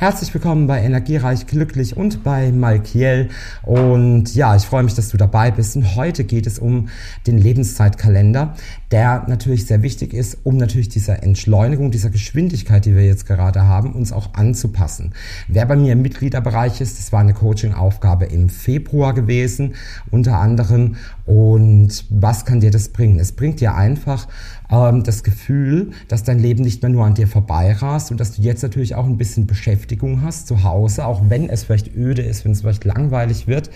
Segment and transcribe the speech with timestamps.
[0.00, 3.28] Herzlich willkommen bei Energiereich Glücklich und bei Malkiel.
[3.64, 5.76] Und ja, ich freue mich, dass du dabei bist.
[5.76, 6.88] Und heute geht es um
[7.26, 8.54] den Lebenszeitkalender,
[8.92, 13.66] der natürlich sehr wichtig ist, um natürlich dieser Entschleunigung, dieser Geschwindigkeit, die wir jetzt gerade
[13.66, 15.12] haben, uns auch anzupassen.
[15.48, 19.74] Wer bei mir im Mitgliederbereich ist, das war eine Coaching-Aufgabe im Februar gewesen,
[20.10, 20.96] unter anderem.
[21.26, 23.18] Und was kann dir das bringen?
[23.18, 24.28] Es bringt dir einfach
[24.70, 28.42] ähm, das Gefühl, dass dein Leben nicht mehr nur an dir vorbeirast und dass du
[28.42, 29.46] jetzt natürlich auch ein bisschen
[29.90, 33.70] Beschäftigung hast zu Hause, auch wenn es vielleicht öde ist, wenn es vielleicht langweilig wird,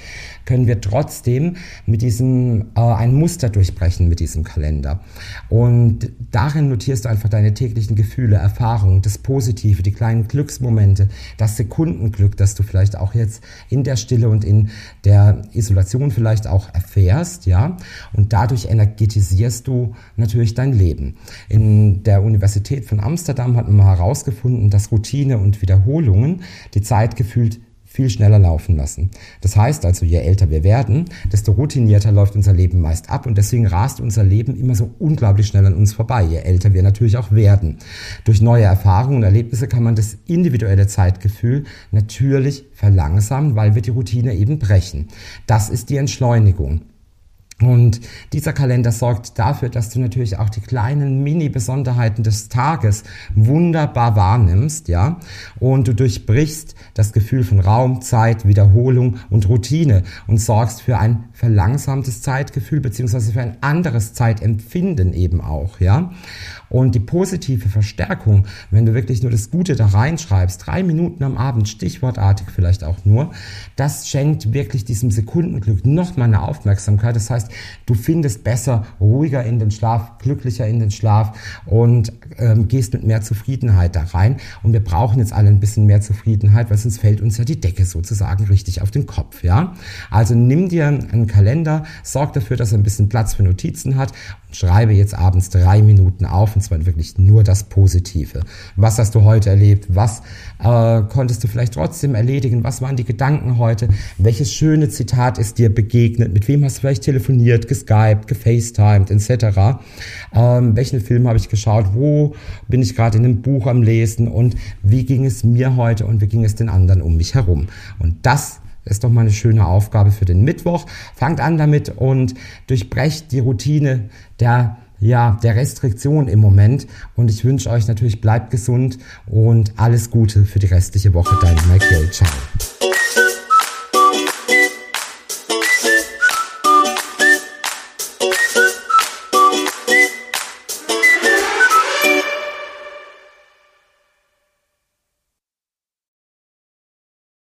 [0.45, 5.00] können wir trotzdem mit diesem äh, ein Muster durchbrechen mit diesem Kalender.
[5.48, 11.56] Und darin notierst du einfach deine täglichen Gefühle, Erfahrungen, das Positive, die kleinen Glücksmomente, das
[11.56, 14.70] Sekundenglück, das du vielleicht auch jetzt in der Stille und in
[15.05, 17.77] der Isolation vielleicht auch erfährst, ja.
[18.12, 21.17] Und dadurch energetisierst du natürlich dein Leben.
[21.48, 25.56] In der Universität von Amsterdam hat man mal herausgefunden, dass Routine und
[26.05, 26.42] Wiederholungen
[26.74, 29.10] die Zeit gefühlt viel schneller laufen lassen.
[29.41, 33.38] Das heißt also, je älter wir werden, desto routinierter läuft unser Leben meist ab und
[33.38, 37.16] deswegen rast unser Leben immer so unglaublich schnell an uns vorbei, je älter wir natürlich
[37.16, 37.78] auch werden.
[38.24, 43.91] Durch neue Erfahrungen und Erlebnisse kann man das individuelle Zeitgefühl natürlich verlangsamen, weil wir die
[43.91, 45.06] Routine eben brechen.
[45.46, 46.80] Das ist die Entschleunigung.
[47.62, 48.00] Und
[48.33, 53.05] dieser Kalender sorgt dafür, dass du natürlich auch die kleinen Mini-Besonderheiten des Tages
[53.36, 55.20] wunderbar wahrnimmst, ja.
[55.61, 61.24] Und du durchbrichst das Gefühl von Raum, Zeit, Wiederholung und Routine und sorgst für ein
[61.33, 66.11] verlangsamtes Zeitgefühl beziehungsweise für ein anderes Zeitempfinden eben auch, ja.
[66.70, 71.36] Und die positive Verstärkung, wenn du wirklich nur das Gute da reinschreibst, drei Minuten am
[71.36, 73.30] Abend, stichwortartig vielleicht auch nur,
[73.77, 77.14] das schenkt wirklich diesem Sekundenglück noch mal eine Aufmerksamkeit.
[77.14, 77.44] Das heißt,
[77.87, 83.05] du findest besser, ruhiger in den Schlaf, glücklicher in den Schlaf und ähm, gehst mit
[83.05, 84.36] mehr Zufriedenheit da rein.
[84.63, 87.61] Und wir brauchen jetzt alle ein bisschen mehr Zufriedenheit, weil sonst fällt uns ja die
[87.61, 89.74] Decke sozusagen richtig auf den Kopf, ja.
[90.11, 94.13] Also nimm dir einen Kalender, sorg dafür, dass er ein bisschen Platz für Notizen hat
[94.55, 98.41] Schreibe jetzt abends drei Minuten auf und zwar wirklich nur das Positive.
[98.77, 99.86] Was hast du heute erlebt?
[99.89, 100.23] Was
[100.63, 102.64] äh, konntest du vielleicht trotzdem erledigen?
[102.64, 103.89] Was waren die Gedanken heute?
[104.18, 106.33] Welches schöne Zitat ist dir begegnet?
[106.33, 109.78] Mit wem hast du vielleicht telefoniert, geskypt, gefacetimed etc.?
[110.34, 111.95] Ähm, welchen Film habe ich geschaut?
[111.95, 112.34] Wo
[112.68, 114.28] bin ich gerade in einem Buch am Lesen?
[114.28, 117.68] Und wie ging es mir heute und wie ging es den anderen um mich herum?
[117.98, 120.86] Und das ist doch mal eine schöne Aufgabe für den Mittwoch.
[121.14, 122.34] Fangt an damit und
[122.67, 126.86] durchbrecht die Routine der ja, der Restriktion im Moment.
[127.14, 131.37] Und ich wünsche euch natürlich, bleibt gesund und alles Gute für die restliche Woche.
[131.43, 132.11] Dein Michael.
[132.11, 132.31] Ciao.